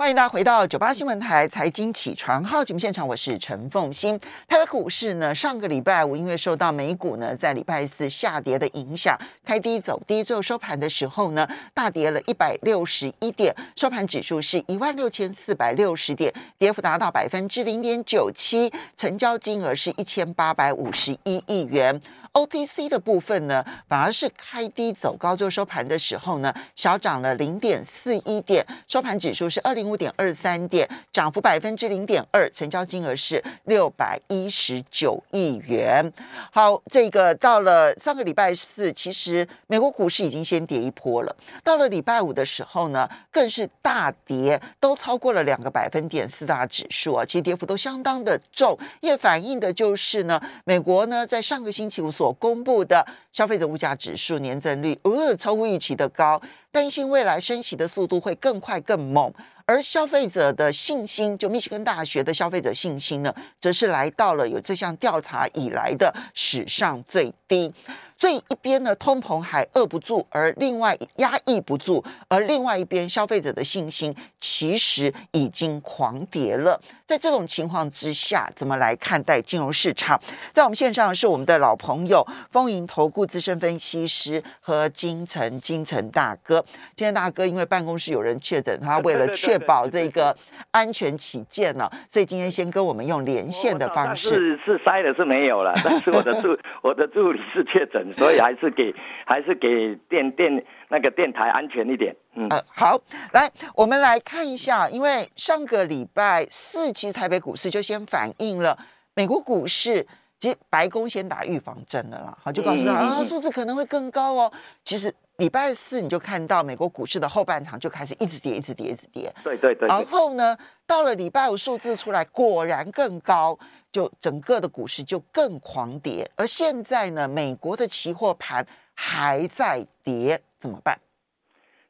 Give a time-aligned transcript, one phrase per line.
[0.00, 4.16] 欢迎大家回到九八新闻台财经起床号节目现场，我是陈凤欣。
[4.46, 22.00] 台北股市呢，上个礼拜五因为受到美股呢在礼拜四下跌的影响，开低走低，最后收盘的时候呢，大跌了一百六十一点，收盘指数是一万六千四百六十点，跌幅达到百分之零点九七，成交金额是一千八百五十一亿元。
[22.32, 36.12] OTC 的部分呢，反而是开低走高，就收盘的时候呢，小涨了零点四一点，收盘指数是二零五点二三点，涨幅百分之零点二，成交金额是六百一十九亿元。
[36.52, 52.08] 好，这个到了上个礼拜四，其实美国股市已经先跌一波了，到了礼拜五的时候呢，更是大跌，都超过了两个百分点，四大指数啊，其实跌幅都相当的重，也反映的就是呢，美国呢在上个星期五。
[52.18, 59.32] 所公布的消费者物价指数年增率，呃，超乎预期的高，担心未来升息的速度会更快更猛，
[59.66, 67.72] 而消费者的信心，就密歇根大学的消费者信心呢，则是来到了有这项调查以来的史上最低。
[68.18, 76.80] 所以一边呢，通膨还遏不住，而另外压抑不住，而另外一边消费者的信心其实已经狂跌了。
[77.06, 80.20] 在这种情况之下，怎么来看待金融市场？
[80.52, 86.62] 在我们线上是我们的老朋友，丰盈投顾资深分析师和金城金城大哥。
[86.96, 90.36] 金城大哥因为办公室有人确诊，他为了确保这个
[90.72, 94.28] 安全起见呢，所以今天先跟我们用连线的方式。
[94.30, 98.07] 是是筛的是没有了，但是我的助我的助理是确诊。
[98.16, 98.94] 所以还是给
[99.26, 102.14] 还是给电电那个电台安全一点。
[102.34, 103.00] 嗯，好，
[103.32, 108.78] 来我们来看一下，因为上个礼拜四，其实台北股市就先反映了
[109.14, 110.06] 美国股市，
[110.38, 114.52] 其实白宫先打预防针了啦，好，就告诉他啊，数字可能会更高哦。
[114.84, 119.32] 其实礼拜四你就看到美国股市的后半场就开始一直跌，一直跌，一直跌。
[119.42, 119.88] 对对对。
[119.88, 123.58] 然后呢，到了礼拜五数字出来，果然更高。
[123.90, 131.00] 就整个的股市就更狂跌，而现在呢，美国的期货盘还在跌，怎么办？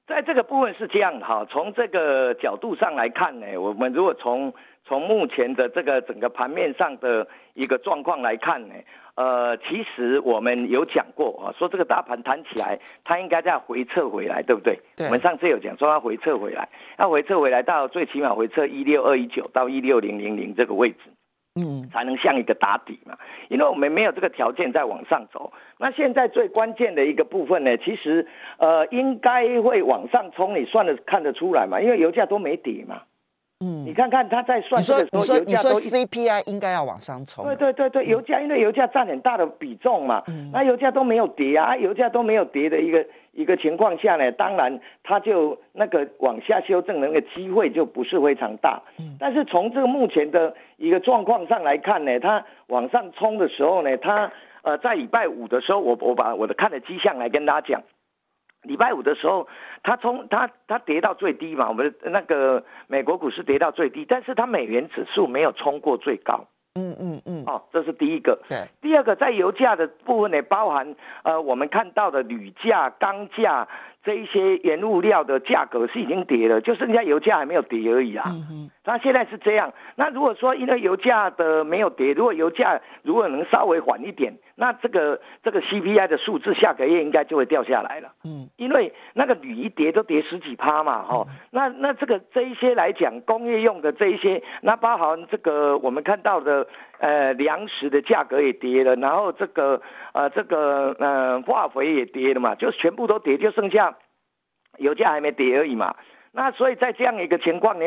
[0.09, 4.55] 在这个部分是这样哈，从这个角度上来看呢，我们如果从
[4.87, 8.75] 从目前的这个整个盘面上的一个状况来看呢，
[9.17, 14.79] 呃，其实我们有讲过啊，说这个大盘弹起来，它应该再回撤回来，对不对？
[14.97, 20.97] 我们上次有讲说它回撤回来，它回撤回来到最起码回撤一六二一九到一六零零零这个位置。
[21.59, 25.53] 嗯，才能像一个打底嘛，因为我们没有这个条件再往上走。
[25.79, 28.27] 那现在最关键的一个部分呢，其实
[28.59, 31.81] 呃应该会往上冲，你算的看得出来嘛？
[31.81, 33.03] 因为油价都没跌嘛。
[33.61, 37.45] 嗯，你看看他在算这个时候，油价都 CPI 应该要往上冲。
[37.45, 43.05] 对对对对，油价因为油价占很大的比重嘛，那油价都没有跌啊，油价都没有跌的一个
[43.39, 48.83] 一个情况下呢，当然它就那个往下修正的那个机会就不是非常大。
[48.99, 54.33] 嗯，但是从这个目前的一个状况上来看呢，它往上冲的时候呢，它
[54.63, 57.83] 呃在礼拜五的时候，我我把我的看的迹象来跟大家讲。
[58.63, 59.47] 礼拜五的时候，
[59.85, 66.49] 它从它它跌到最低嘛，我们那个美国股市跌到最低，但是它美元指数没有冲过最高。
[66.79, 67.45] 嗯嗯嗯。
[67.47, 68.39] 哦，这是第一个。
[68.49, 68.59] 对。
[68.81, 70.95] 第二个，在油价的部分呢，包含
[71.25, 73.67] 呃我们看到的铝价、钢价。
[74.05, 78.25] 这一些原物料的价格是已经跌了，就剩下油价还没有跌而已啊。
[78.29, 79.75] 嗯那现在是这样。
[79.97, 88.13] 那如果说因为油价的没有跌，如果油价如果能稍微缓一点，那这个这个 CPI 的数字下个月应该就会掉下来了。
[88.25, 91.27] 嗯，因为那个铝一跌都跌十几趴嘛，哈。
[91.51, 96.67] 那那这个这一些来讲，工业用的这一些，那包含这个我们看到的
[96.99, 99.81] 呃粮食的价格也跌了，然后这个
[100.13, 103.97] 呃这个呃化肥也跌了嘛，就全部都跌，就剩下。
[104.77, 105.97] 油价还没跌而已嘛，
[106.31, 107.79] 那所以在这样一个情况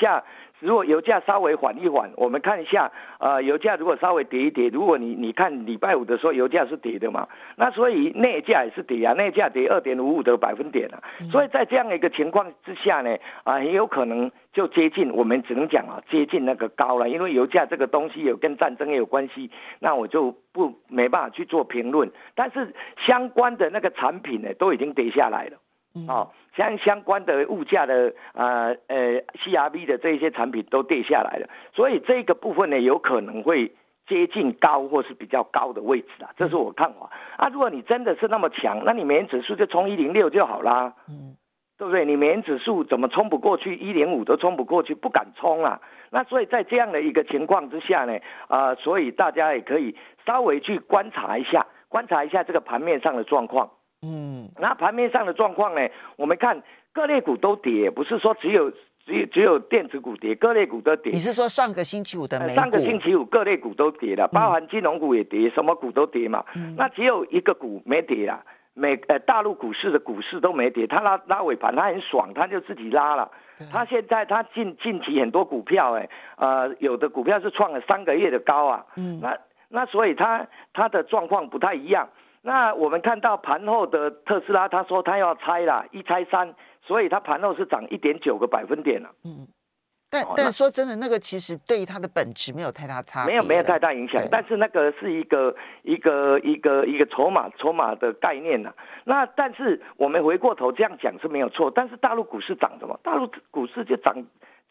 [0.00, 0.24] 下，
[0.60, 25.56] 如果油价稍微缓一缓，我们看一下，呃，油价如果稍微跌一跌，如果你你看礼拜五的时候油价是跌的嘛，那所以内价也是跌啊，内价跌二点五五的百分点啊，所以在这样一个情况之下呢，啊，很有可能就接近，我们只能讲啊，接近那个高了，因为油价这个东西有跟战争也有关系，那我就不没办法去做评论，但是相关的那个产品呢，都已经跌下来了。
[26.06, 33.72] 哦，相相关的物价的呃呃 CRV 的这一些产品都跌下来了，所以这个部分呢有可能会
[34.06, 37.48] 接近高或是比较高的位置啊，这是我看法啊。
[37.48, 41.36] 如果你真的是那么强，那你美元指数就冲一零六就好啦，嗯，
[41.76, 42.04] 对不对？
[42.04, 43.74] 你美元指数怎么冲不过去？
[43.74, 45.80] 一零五都冲不过去，不敢冲啊。
[46.10, 53.70] 那所以在这样的一个情况之下呢，啊，所以大家也可以稍微去观察一下，观察一下这个盘面上的状况。
[54.02, 55.88] 嗯，那盘面上的状况呢？
[56.16, 56.62] 我们看
[56.92, 58.70] 各类股都跌，不是说只有
[59.04, 61.12] 只只有电子股跌，各类股都跌。
[61.12, 62.54] 你是说上个星期五的美股？
[62.54, 66.44] 上个星期五各类股都跌了，包含金融股也跌，什么股都跌嘛。
[66.76, 68.42] 那只有一个股没跌啦，
[68.72, 73.30] 美呃大陆股市的股市都没跌，它拉拉尾盘，它很爽，它就自己拉了。
[73.70, 78.86] 它现在它近近期很多股票哎，呃有的股票是创了三个月的高啊。
[78.96, 79.20] 嗯。
[79.20, 79.36] 那
[79.68, 82.08] 那所以它它的状况不太一样。
[82.42, 89.10] 那我们看到盘后的特斯拉，他说他要拆了，一拆三，所以它盘后是涨一点九个百分点了。
[89.24, 89.46] 嗯，
[90.10, 94.26] 但但说真的，那个其实对它的本质没有太大差，没有没有太大影响。
[94.30, 98.72] 但是那个是一个一个一个一个筹码筹码的概念呐。
[99.04, 101.70] 那但是我们回过头这样讲是没有错。
[101.70, 102.98] 但是大陆股市涨什么？
[103.02, 104.16] 大陆股市就涨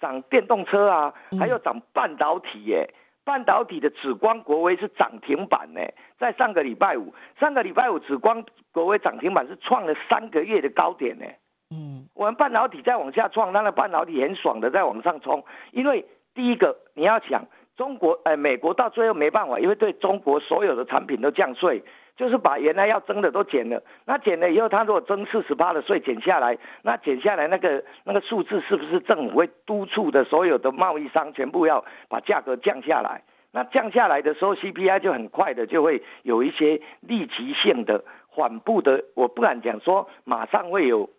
[0.02, 2.92] 涨电动车啊，还有涨半导体耶。
[3.30, 5.82] 半导体的紫光国威是涨停板呢，
[6.18, 11.26] 在上个礼拜五，上个礼拜五紫光国威涨停板是创了三个月的高点呢。
[11.70, 16.04] 嗯，我们半导体再往下创，那个半导体很爽的在往上冲，因为
[16.34, 17.46] 第一个你要想
[17.78, 21.84] 中国，呃，美国到最后没办法，因为对中国所有的产品都降税。
[22.20, 33.24] 就是把原来要征的都减了，那减了以后，他如果征四十八的税减下来，那减下来那个那个数字是不是政府会督促的所有的贸易商全部要把价格降下来？
[33.54, 41.10] 那降下来的时候，CPI 就很快的就会有一些立即性的缓步的，我不敢讲说马上会有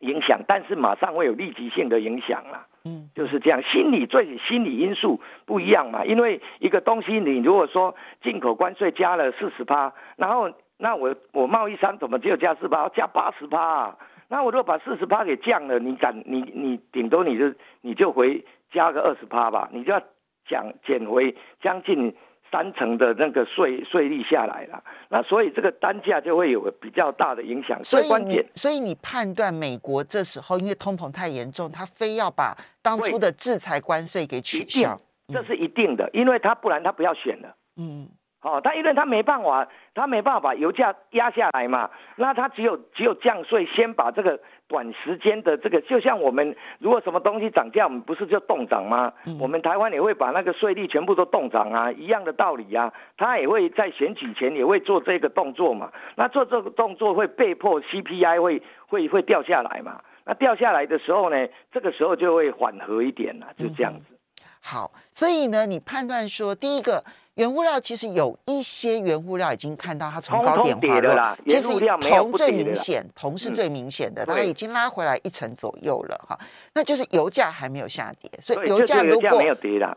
[0.00, 2.66] 影响，但是马上会有立即性的影响了。
[2.84, 6.04] 嗯，就是这样，心理最心理因素不一样嘛。
[6.04, 13.96] 因为一个东西，你如果说进口关税加了四十趴，然后那我我贸易商怎么只有加四趴，加八十趴？
[14.28, 20.00] 那我如果把四十趴给降了，你敢你你顶多你就你就回加个二十趴吧，你就要
[20.46, 22.14] 讲减回将近。
[22.50, 27.78] 三成的那个税税率下来了，那所以这个单价就会有比较大的影响。
[27.84, 34.98] 所以关键，所以你判断美国这时候因为通膨太严重，他非要把当初的制裁关税给取消，
[35.28, 37.54] 这是一定的，因为他不然他不要选了。
[37.76, 38.08] 嗯。
[38.42, 49.12] 哦，他因为他没办法，他没办法把油价压下来嘛，那他只有只有降税，先把这个短时间的这个，就像我们如果什么东西涨价，我们不是就冻涨吗？
[49.38, 64.18] 我们台湾也会把那个税率全部都冻涨啊，一样的道理啊，他也会在选举前也会做这个动作嘛，那做这个动作会被迫 CPI 会会会掉下来嘛，那掉下来的时候呢，这个时候就会缓和一点了，就这样子。
[64.62, 67.04] 好，所以呢，你判断说第一个。
[67.34, 71.62] 原物料其实有一些原物料已经看到它从高点滑落，其实
[72.00, 76.38] 铜最明显，铜是最明显的，它已经拉回来一成左右了哈。
[76.74, 79.42] 那就是油价还没有下跌，所以油价如果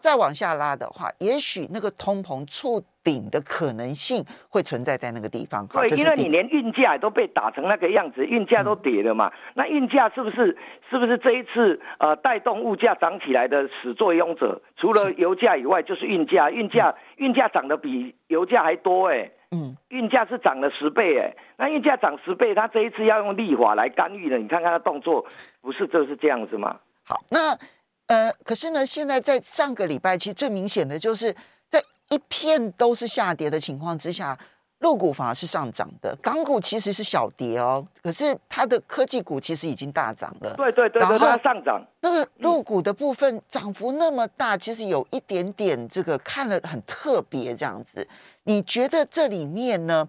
[0.02, 2.84] 再往下拉的话，也许那个通膨触。
[3.04, 9.32] 顶的可能性会存在在那个地方，对，因为你连运价都被打成那个样子，运价都跌了嘛。
[9.56, 10.58] 那运价是不是
[10.90, 14.62] 是不是这一次呃带动物价涨起来的始作俑者？
[14.78, 21.36] 除了油价以外，就是运价，运价运价涨得比油价还多哎，嗯，运价是涨了十倍哎。
[21.58, 25.26] 那运价涨十倍，他这一次要用立法来干预了，你看看他动作，
[25.62, 26.80] 不是就是这样子吗？
[27.04, 27.58] 好，那
[28.08, 31.36] 呃，可是呢，现在在上个礼拜，其实最明显的就是。
[32.10, 34.38] 一片都是下跌的情况之下，
[34.80, 37.86] 陆股反而是上涨的，港股其实是小跌哦。
[38.02, 40.54] 可是它的科技股其实已经大涨了。
[40.56, 41.82] 对对对，然后上涨。
[42.02, 48.08] 那个陆股的部分涨幅那么大，其实有一点点这个看了很特别这样子。
[48.44, 50.08] 你觉得这里面呢？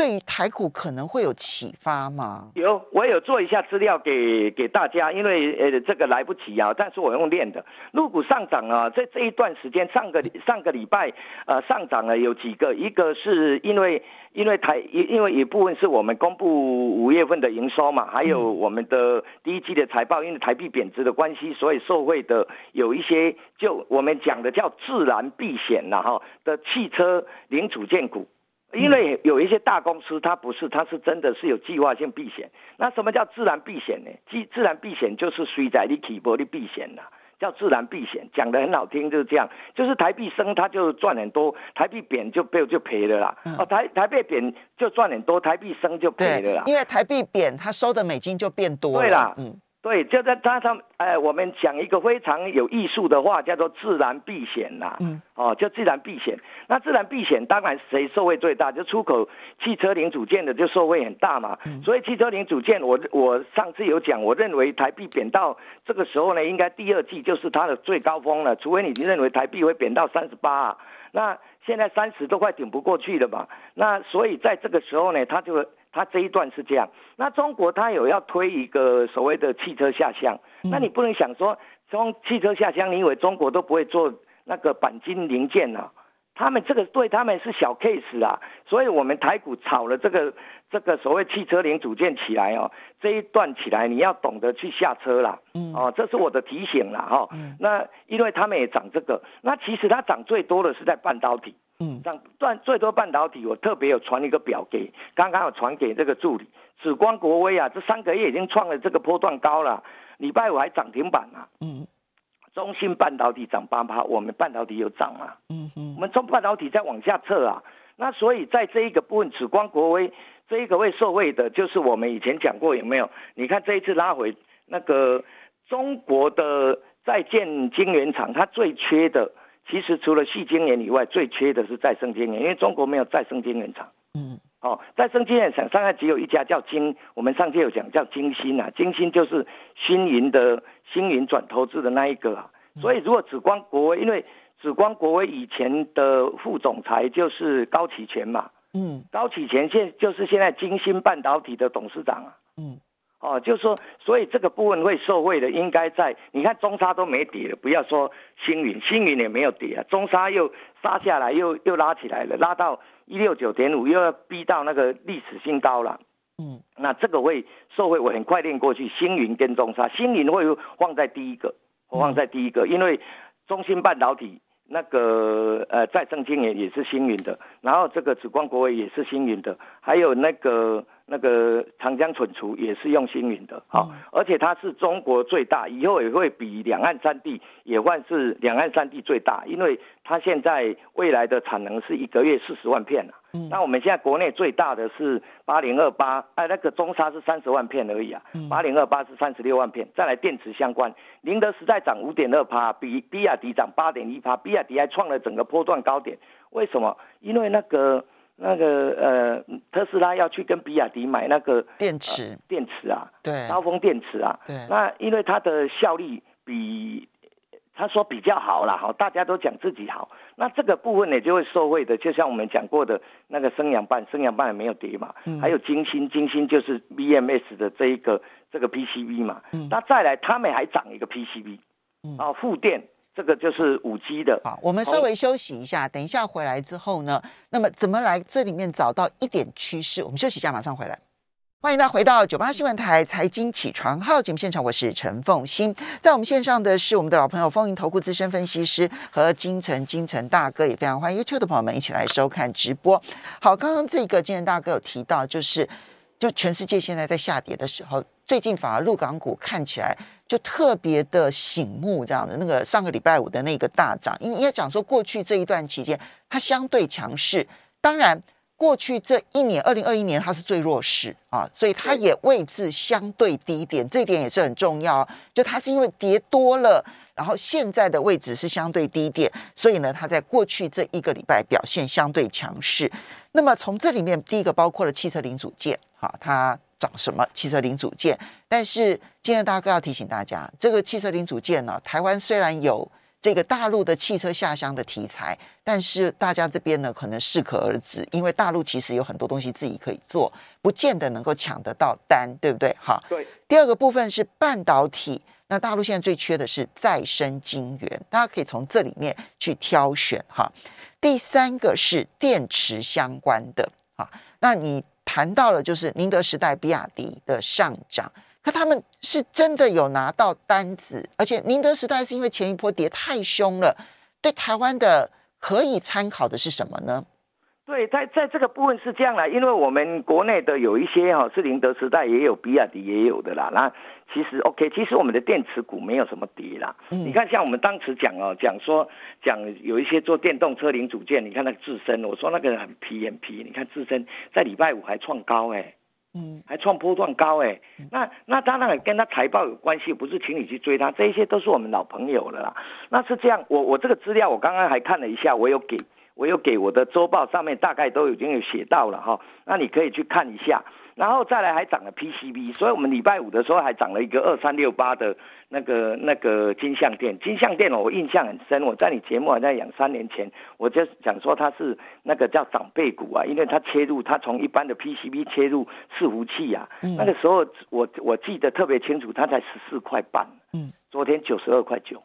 [0.00, 2.48] 对于台股可能会有启发吗？
[2.54, 7.62] 有，我有做一下资料给给大家，因为呃这个来不及啊，但是我用练的。
[7.92, 11.12] 入股上涨啊，在这一段时间，上个上个礼拜
[11.44, 14.02] 呃上涨了有几个，一个是因为
[14.32, 28.26] 因为台因因为一部分是我们公布五月份的营收嘛，还有我们的第一季的财报，因为台币贬值的关系，所以受惠的有一些就我们讲的叫自然避险了哈的汽车零组件股。
[28.72, 32.50] 因为有一些大公司，它不是，它是真的是有计划性避险。
[32.76, 34.10] 那什么叫自然避险呢？
[34.30, 37.02] 自自然避险就是水在你起波的避险呐，
[37.38, 39.48] 叫自然避险，讲的很好听，就是这样。
[39.74, 43.36] 就是台币升，它就赚很多；台币贬就被就赔了啦。
[43.58, 46.62] 哦，台台币贬就赚很多，台币升就赔了啦。
[46.66, 49.00] 因为台币贬，它收的美金就变多。
[49.00, 49.60] 对啦，嗯。
[49.82, 54.98] 对，就在他他哎，我们讲一个非常有艺术的话，叫做自然避险呐。
[55.00, 55.22] 嗯。
[55.34, 56.38] 哦，叫自然避险。
[56.68, 58.70] 那自然避险当然谁受惠最大？
[58.70, 59.26] 就出口
[59.58, 61.58] 汽车零组件的就受惠很大嘛。
[61.64, 61.82] 嗯。
[61.82, 65.56] 所以汽车零组件，我我上次有讲，我认为台币贬到
[65.86, 68.54] 这个时候呢，应该第二季就是它的最高峰了。
[68.56, 70.76] 除非你认为台币会贬到三十八，
[71.12, 73.48] 那现在三十都快顶不过去了嘛。
[73.72, 75.64] 那所以在这个时候呢，它就。
[75.92, 81.58] 它这一段是这样，那中国它有要推一个所谓的汽车下乡，那你不能想说
[81.90, 85.90] 从汽车下乡，你以为中国都不会做那个钣金零件呢？
[86.32, 90.32] 他们这个对他们是小 case 啊，所以我们台股炒了这个
[90.70, 92.70] 这个所谓汽车零组件起来哦，
[93.00, 97.28] 这一段起来你要懂得去下车啦，嗯，哦，这是我的提醒了哈。
[97.58, 106.46] 那因为他们也涨这个，那其实它涨最多的是在半导体，嗯，涨断最多半导体，我特别有传一个表给，刚刚有传给这个助理，
[106.80, 109.82] 紫光国威啊，这三个月已经创了这个波段高了，
[110.18, 111.86] 礼拜五还涨停板啊，嗯。
[112.52, 115.38] 中芯半导体涨八趴，我们半导体有涨啊？
[115.48, 117.62] 嗯哼，我们中半导体在往下撤啊。
[117.94, 120.12] 那所以在这一个部分，紫光国威
[120.48, 123.08] 这一个位受惠的，就是我们以前讲过有没有？
[123.36, 124.34] 你看这一次拉回
[124.66, 125.22] 那个
[125.68, 129.30] 中国的在建晶圆厂，它最缺的，
[129.70, 133.90] 其实除了细晶圆以外，最缺的是再生晶圆，因为中国没有再生晶圆厂。
[134.14, 134.38] 嗯。
[134.60, 140.62] 哦，再生晶圆厂上海只有一家叫晶，我们上次有讲叫晶芯啊，晶芯就是星云的
[140.92, 142.50] 星云转投资的那一个啊。
[142.78, 144.26] 所以如果紫光国威，因为
[144.60, 152.78] 紫光国威以前的副总裁就是高启全嘛，嗯，高启全现就是现在晶芯半导体的董事长啊，嗯，
[153.20, 158.10] 哦，就是说，所以这个部分会受惠的，应该在你看中沙都没跌了，不要说
[158.44, 162.80] 星云，星云也没有跌啊，中沙又杀下来又又拉起来了，拉到。
[163.06, 165.98] 一六九点五又要逼到那个历史新高了，
[166.38, 168.86] 嗯，那这个会受惠，我很快练过去。
[168.86, 170.44] 星云跟中沙，星云会
[170.78, 171.56] 放在第一个，
[171.88, 173.00] 放在第一个，因为
[173.48, 180.84] 中芯半导体那个呃再生晶圆也是星云的，然后这个紫光国威也是星云的，还有那个。
[181.10, 193.18] 那个长江存储也是用星云的，好，而且它是中国最大，以后也会比两岸三地也算是两岸三地最大，因为它现在未来的产能是一个月四十万片啊。
[193.32, 199.88] 嗯，那我们现在国内最大的是八零二八，哎，那个中沙是三十万片而已啊，八零二八是三十六万片。
[199.96, 206.16] 再来电池相关，宁德时代涨五点二趴，比比亚迪涨八点一趴，比亚迪还创了整个波段高点。
[206.50, 206.96] 为什么？
[207.20, 208.04] 因为那个。
[208.42, 214.56] 那个呃，特斯拉要去跟比亚迪买那个电池，电池啊，对，高峰电池啊，对。
[214.70, 217.06] 那因为它的效率比
[217.74, 231.58] 他说比较好啦，好，大家都讲自己好，那这个部分呢就会受惠的，就像我们讲过的那个升阳半，升阳半也没有跌嘛，还有金星，金星就是 BMS 的这一个这个 PCB 嘛，那再来他们还涨一个 PCB，
[232.18, 232.84] 啊，负电。
[233.20, 234.40] 这个就是五 G 的。
[234.42, 240.02] 好，我们稍微休息一下，等一下回来之后呢，那么怎么来这里面找到一点趋势？
[240.02, 240.98] 我们休息一下，马上回来。
[241.60, 253.02] 欢迎大家回到九八新闻台财经起床号节目现场，我是陈凤欣，在我们线上的是我们的老朋友风云投顾资深分析师和金城金城大哥，也非常欢迎 YouTube 的朋友们一起来收看直播。
[253.42, 255.68] 好，刚刚这个金城大哥有提到，就是
[256.18, 259.96] 就全世界现在在下跌的时候，最近反而入港股看起来。
[260.28, 267.44] 就特别的醒目，这样的那个上个礼拜五的那个大涨，应应该讲说过去这一段期间它相对强势，
[267.80, 268.16] 当然
[268.56, 275.04] 过去这一年二零二一年它是最弱势啊，所以它也位置相对低点，这一点也是很重要。
[275.34, 276.84] 就它是因为跌多了，
[277.16, 282.88] 然后现在的位置是相对低点，所以呢，它在过去这一个礼拜表现相对强势。
[283.32, 286.56] 那么从这里面，第一个包括了汽车零组件，好，它。
[286.80, 288.18] 涨什么汽车零组件？
[288.48, 300.32] 但是今天大哥要提醒大家，这个汽车零组件呢，台湾虽然有这个大陆的汽车下乡的题材，但是大家这边呢可能适可而止，因为大陆其实有很多东西自己可以做，
[300.62, 302.74] 不见得能够抢得到单，对不对？
[302.80, 302.98] 哈。
[303.10, 303.26] 对。
[303.46, 310.50] 第二个部分是半导体，那大陆现在最缺的是再生晶圆，大家可以从这里面去挑选哈。
[310.98, 314.10] 第三个是电池相关的啊，
[314.40, 314.82] 那你。
[315.04, 318.10] 谈到了就是宁德时代、比亚迪的上涨，
[318.42, 323.76] 可他们是真的有拿到单子，而且宁德时代是因为前一波跌太凶了，
[324.22, 327.04] 对台湾的可以参考的是什么呢？
[327.66, 333.48] 对，在在这个部分是这样啦，因为我们国内的有一些哈是宁德时代也有，比亚迪也有的啦。
[333.52, 333.72] 那
[334.12, 336.74] 其实 OK，其实我们的电池股没有什么跌啦。
[336.88, 338.88] 你看，像我们当时讲哦，讲说
[339.22, 343.42] 讲有一些做电动车零组件，你看那个智深，我说那个很皮很皮。
[343.44, 345.74] 你看智深在礼拜五还创高哎，
[346.14, 347.60] 嗯，还创波段高哎。
[347.90, 352.56] 那那当然跟他财报有关系，不是请你去追他，这一些都是我们老朋友了啦。
[352.88, 355.78] 那是这样，我我这个资料我刚刚还看了一下，我有给。
[356.16, 360.62] 我有给我的周报上面大概都已经有写到了哈，那你可以去看一下。
[361.00, 365.16] 然后再来还涨了 PCB，所以我们礼拜五的时候还涨了一个二三六八的
[365.48, 367.18] 那个那个金相店。
[367.18, 375.66] 金相店哦，我印象很深，我在你节目好像两三年前，我就讲说它是那个叫长辈股啊，因为它切入，它从一般的 PCB 切入
[375.98, 382.02] 伺服器啊，那个时候我我记得特别清楚，它才十四块半，嗯，昨天九十二块九。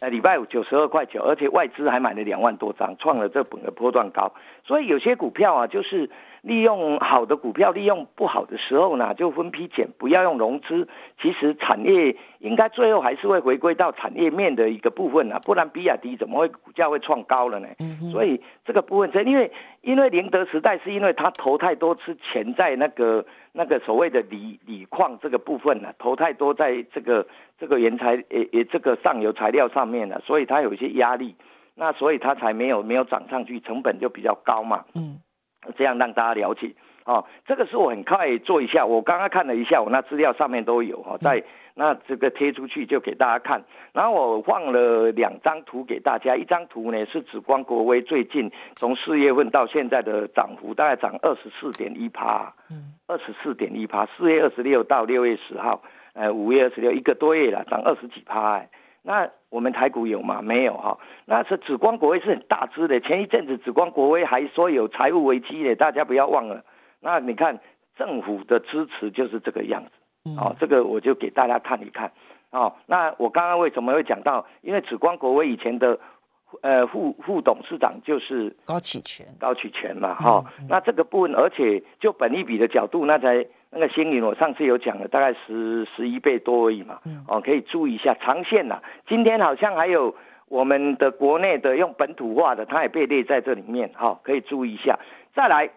[0.00, 4.32] 呃，礼拜五九十二块九，而且外资还买了两万多张，创了这本的波段高。
[4.64, 6.08] 所以有些股票啊，就是
[6.42, 10.88] 利用好的股票，利用不好的时候呢，就分批减，不要用融资。
[11.20, 17.68] 其实产业应该最后还是会回归到产业面的一个部分啊，不然比亚迪怎么会股价会创高了呢？
[18.10, 19.50] 所以这个部分，这因为
[19.82, 23.24] 因为宁德时代是因为它投太多次钱在那个。
[23.52, 27.26] 那个所谓的锂锂矿这个部分呢，投太多在这个
[27.58, 31.34] 这个原材也也这个上游材料上面了，所以它有一些压力，
[31.74, 34.84] 那所以它才没有没有涨上去，成本就比较高嘛。
[34.94, 35.18] 嗯，
[35.76, 36.72] 这样让大家了解。
[37.04, 41.42] 哦，这个是我很快做一下，我刚刚看了一下，我那资料上面都有哈，在
[41.74, 43.64] 那这个贴出去就给大家看。
[43.92, 58.56] 然后我放了两张图给大家，一张图呢是指光国威最近从四月份到现在的涨幅，大概涨二十四点一趴，嗯，二十四点一趴，四月二十六到六月十号，呃，五月二十六一个多月了，涨二十几趴。
[58.56, 58.68] 哎，
[59.02, 60.42] 那我们台股有吗？
[60.42, 60.98] 没有哈。
[61.24, 66.64] 那是紫光国威是很大只的，前一阵子紫光国威还说有财务危机的，大家不要忘了。
[67.00, 67.60] 那你看
[67.96, 72.12] 政府的支持就是这个样子，哦，这个我就给大家看一看，
[72.50, 74.46] 哦，那我刚刚为什么会讲到？
[74.60, 75.98] 因为紫光国威以前的
[76.60, 88.82] 呃副副董事长就是高启全，高启全嘛，哈，那这个部分，而且就本一比的角度，那才那个新云，我上次有讲了，大概十十一倍多而已嘛，哦，可以注意一下长线呐。
[89.08, 90.14] 今天好像还有
[90.48, 94.98] 我们的国内的用本土化的，它也被列在这里面，哈，可以注意一下。
[95.34, 95.70] 再来。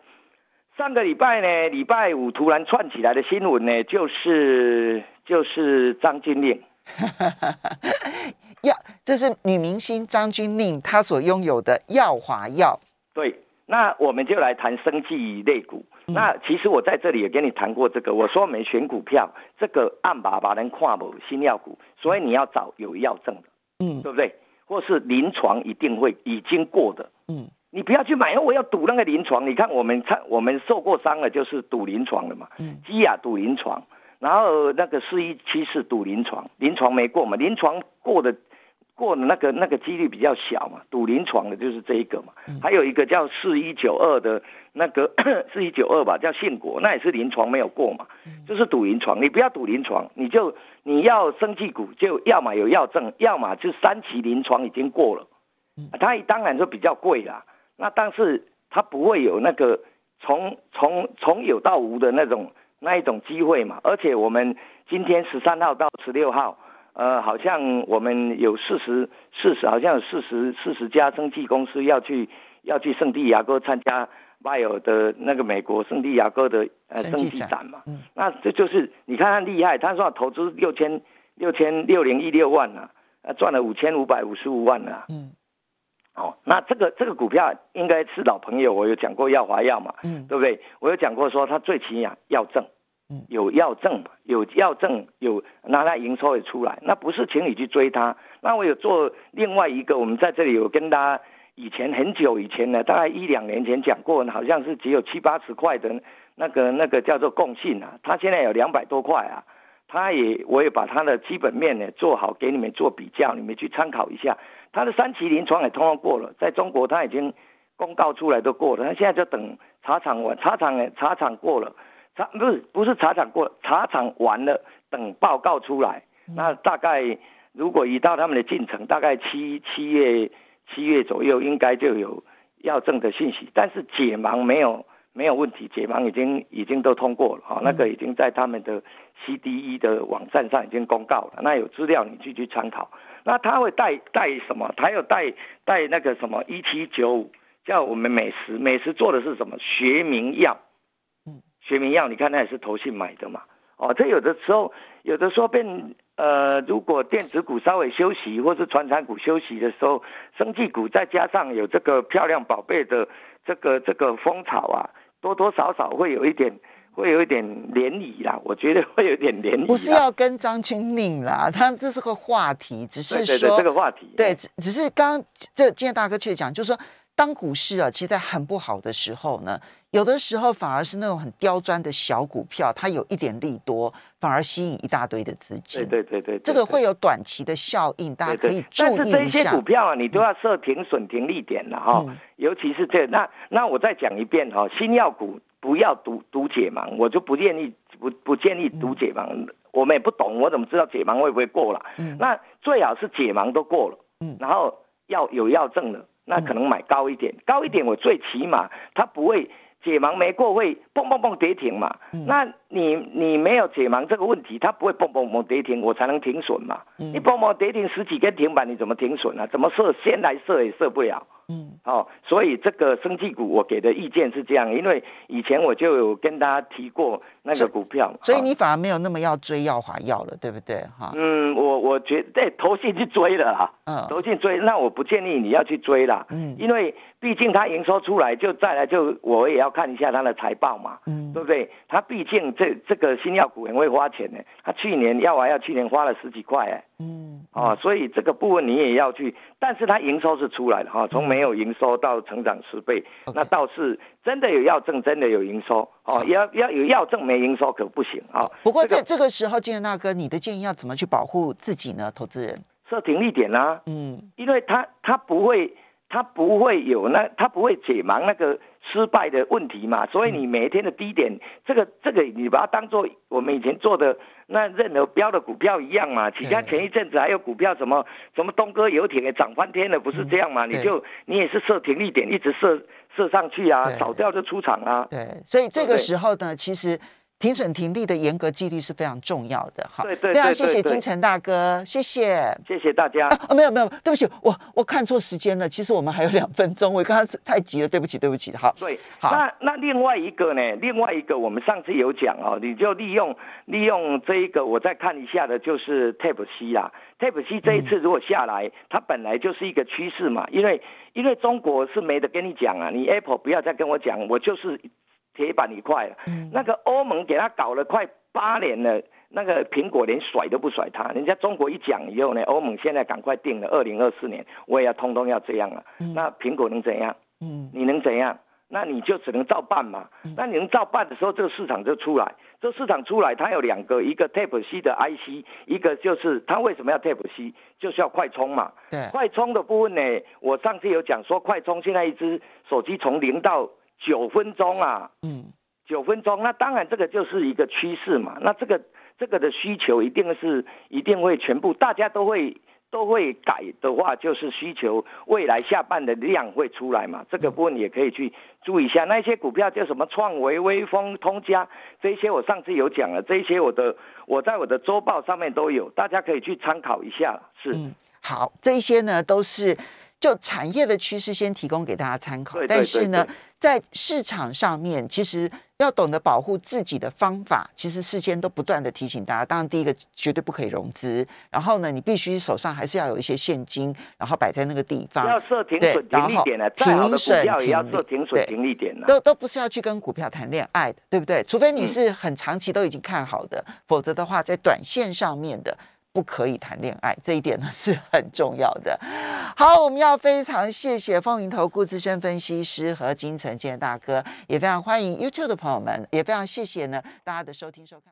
[0.75, 6.61] 上个礼拜呢，礼拜五突然串起来的新闻呢，就是就是张钧甯，
[8.65, 12.79] 药，这是女明星张钧甯她所拥有的耀华药。
[13.13, 15.85] 对，那我们就来谈生技类股。
[16.05, 23.43] 那其实我在这里也跟你谈过这个，我说我们选股票，这个暗把把人跨某新药股，所以你要找有药证的，
[23.79, 24.35] 嗯，对不对？
[24.65, 27.47] 或是临床一定会已经过的，嗯。
[27.75, 29.47] 你不要去买，我要赌那个临床。
[29.49, 32.47] 你看我们看我们受过伤了，就是赌临床的嘛。
[32.59, 32.77] 嗯。
[32.85, 33.81] 基亚赌临床，
[34.19, 38.35] 然后那个四一七四赌临床，临床没过嘛，临床过的
[38.95, 40.81] 过的那个那个几率比较小嘛。
[40.89, 42.33] 赌临床的就是这一个嘛。
[42.61, 45.11] 还有一个叫四一九二的那个
[45.53, 48.07] 四一九二吧，叫信国，那也是临床没有过嘛。
[48.47, 55.27] 就是赌临床，你不要赌临床，你就你要生技股，就要么有药证，要么就三期临床已经过了。
[55.99, 57.45] 它当然就比较贵啦。
[57.77, 59.79] 那但是它不会有那个
[60.19, 64.55] 从从从有到无的那种那一种机会嘛，而且我们
[64.87, 66.59] 今天十三号到十六号，
[66.93, 72.29] 呃，好像我们有四十四十，好像有四十四十家生技公司要去
[72.61, 74.07] 要去圣地亚哥参加
[74.43, 81.01] bio 的那个美国圣地亚哥的呃生技展嘛，那这就是你看他厉害，他说投资六千
[81.35, 82.89] 六千六零一六万啊，
[83.37, 85.05] 赚了五千五百五十五万啊。
[85.09, 85.31] 嗯。
[86.15, 90.61] 哦，那这个这个股票应该是老朋友，我有讲过耀华药嘛，嗯，对不对？
[90.79, 92.63] 我有讲过说他最起码要证，
[93.27, 98.15] 有药证，有药证有，那它营收也出来，那不是请你去追他。
[98.41, 101.23] 那我有做另外一个，我们在这里有跟大家
[101.55, 106.01] 以前很久以前呢，大概一两年前讲过，好像是只有七八十块的
[106.35, 109.43] 那个那个叫做共信啊，他现在有两百多块啊，
[109.87, 114.37] 他也我也把他的基本面呢做好给你们做比较，你们去参考一下。
[114.71, 117.31] 他的三期临床也通过了，在中国他已经
[117.75, 121.75] 公告出来都过了，他现在就等茶厂完，茶厂茶厂过了，
[122.15, 126.03] 茶不是不是茶厂过，茶厂完了等报告出来，
[126.35, 127.17] 那大概
[127.51, 130.29] 如果依照他们的进程，大概七七月
[130.73, 132.23] 七月左右应该就有
[132.61, 138.81] 药证的信息，但是解盲没有没有问题，解盲已经已经都通过了哈，那个已经在他们的
[139.25, 142.91] CDE 的网站上已经公告了，那有资料你去去参考。
[143.23, 144.73] 那他会带带什么？
[144.75, 145.33] 他有带
[145.65, 147.31] 带那个什么一七九五，
[147.65, 150.59] 叫我们美食美食做的是什么学名药？
[151.63, 153.41] 嗯，学名药，你看那也是投信买的嘛。
[153.77, 154.71] 哦，这有的时候
[155.01, 160.03] 有的时候变呃，如果电子股稍微休息，或是传产股休息的时候，
[160.37, 163.07] 生技股再加上有这个漂亮宝贝的
[163.45, 164.89] 这个这个风潮啊，
[165.21, 166.59] 多多少少会有一点。
[166.95, 169.65] 会有一点涟漪啦，我觉得会有点涟漪。
[169.65, 174.13] 不是要跟张钧甯啦，他这是个话题，只是说这个话题。
[174.15, 176.79] 对，只只是刚刚这今天大哥却讲，就是说
[177.15, 179.59] 当股市啊，其实在很不好的时候呢，
[179.93, 185.87] 有的时候反而是那种很刁钻的小股票，它有一点利多，反而吸引一大堆的资金。
[185.87, 189.03] 对对对对，这个会有短期的效应，大家可以注意一下。
[189.03, 192.03] 但是这些股票啊，你都要设停损停利点了哈，
[192.37, 199.47] 尤其是这那那我再讲一遍哈，新药股不要读读解盲，我就不建议不不建议读解盲。
[199.71, 201.85] 我们也不懂，我怎么知道解盲会不会过了？
[201.99, 204.75] 嗯那最好是解盲都过了，嗯然后
[205.05, 206.07] 要有药证了。
[206.25, 209.51] 那可能买高一点，高一点我最起码它不会
[209.83, 211.95] 解盲没过会蹦蹦蹦跌停嘛。
[212.25, 216.81] 那你你没有解盲这个问题，它不会蹦蹦蹦跌停，我才能停损嘛。
[216.97, 219.47] 你蹦蹦跌停十几根停板，你怎么停损啊？
[219.47, 221.25] 怎么设先来设也设不了。
[221.49, 230.77] 嗯，哦，所以这个生技股我给的意见是这样，因为以前我就有跟大家提过那个股票，所以你反而没有那么要追耀华药了，对不对？
[230.97, 241.69] 哈，嗯，我我觉得投信去追了啦，嗯，投信追，那我不建议你要去追啦，嗯，因为毕竟它营收出来就再来就我也要看一下它的财报嘛，嗯，对不对？
[241.87, 246.83] 它毕竟这这个新药股很会花钱呢，它去年药丸药去年花了十几块哎。
[246.99, 253.03] 嗯，哦，所以这个部分你也要去，但是它营收是出来了哈，从没有营收到成长十倍，
[253.35, 258.49] 那倒是真的有药证，真的有营收哦，要要有药证没营收可不行啊。
[258.63, 262.09] 不过在这个时候，金仁大哥，你的建议要怎么去保护自己呢？
[262.15, 265.75] 投资人设停利点啊，嗯，因为他他不会
[266.07, 268.57] 他不会有那他不会解盲那个。
[268.91, 274.17] 失败的问题嘛，所以你每一天的低点，这个这个你把它当做我们以前做的
[274.47, 276.29] 那任何标的股票一样嘛。
[276.29, 280.65] 其他前一阵子还有股票什么什么东哥游艇也涨翻天了，不是这样嘛？
[280.65, 282.81] 你就你也是设停利点，一直设
[283.15, 285.07] 设上去啊，早掉就出场啊。
[285.09, 286.99] 对，所以这个时候呢，其实。
[287.43, 290.01] 停损停利的严格纪律是非常重要的，哈。
[290.01, 293.27] 对对非常谢谢金城大哥，谢谢，谢谢大家。
[293.27, 295.67] 啊，没有没有，对不起，我我看错时间了。
[295.67, 298.55] 其实我们还有两分钟，我刚刚太急了，对不起对不起。
[298.55, 299.35] 好，对，好。
[299.35, 300.61] 那那另外一个呢？
[300.77, 306.93] 另外一个我们上次有讲哦，你就利用利用这一个，我再看一下的，就是 Tape C 啦。
[307.19, 314.79] Tape C 这一次如果下来，它本来就是一个趋势嘛，因为因为中国是没得跟你讲啊，你 Apple 不要再跟我讲，我就是。
[315.33, 316.15] 铁板一块了，
[316.51, 325.83] 那个欧盟给他搞了快八年了，那个苹果连甩都不甩他，人家中国一讲以后呢，欧盟现在赶快定了，二零二四年我也要通通要这样了。
[326.15, 327.15] 那苹果能怎样？
[327.41, 328.37] 嗯，你能怎样？
[328.69, 330.09] 那你就只能照办嘛。
[330.35, 332.33] 那你能照办的时候，这个市场就出来。
[332.59, 338.71] 这市场出来，它有两个，一个 Type C 的 IC，一个就是它为什么要 Type C，就是要快充嘛。
[338.89, 340.01] 对，快充的部分呢，
[340.39, 343.69] 我上次有讲说，快充现在一只手机从零到
[343.99, 345.45] 九分钟啊，嗯，
[345.85, 348.37] 九分钟，那当然这个就是一个趋势嘛。
[348.41, 348.81] 那这个
[349.17, 357.25] 这个的需求一定是一定会全部大家都会都会改的话，就是需求未来下半的量会出来嘛。
[357.31, 359.05] 这个部分也可以去注意一下。
[359.05, 361.67] 那些股票叫什么创维、微风、通家
[362.01, 363.95] 这些，我上次有讲了，这些我的
[364.27, 367.41] 我在我的周报上面都有，大家可以去参考一下。
[367.61, 367.73] 是，
[368.21, 369.77] 好，这些呢都是。
[370.23, 373.27] 就产业的趋势先提供给大家参考，但是呢，
[373.59, 379.43] 在市场上面，其实要懂得保护自己的方法，其实事先都不断的提醒大家。
[379.43, 385.27] 当然，第一个绝对不可以融资，然后呢，你必须手上还是要有一些现金，然后摆在那个地方。
[385.27, 391.43] 要设停损停利点的，停损也要设停损停利点的，都都不是要去跟股票谈恋爱的，对不对？
[391.45, 395.77] 除非你是很长期都已经看好的，否则的话，在短线上面的。
[396.13, 398.97] 不可以谈恋爱， 这一点呢是很重要的。
[399.57, 408.11] 好，我们要非常谢谢风云投顾资深分析师和金城健大哥，也非常欢迎 YouTube 的朋友们，也非常谢谢呢大家的收听收看。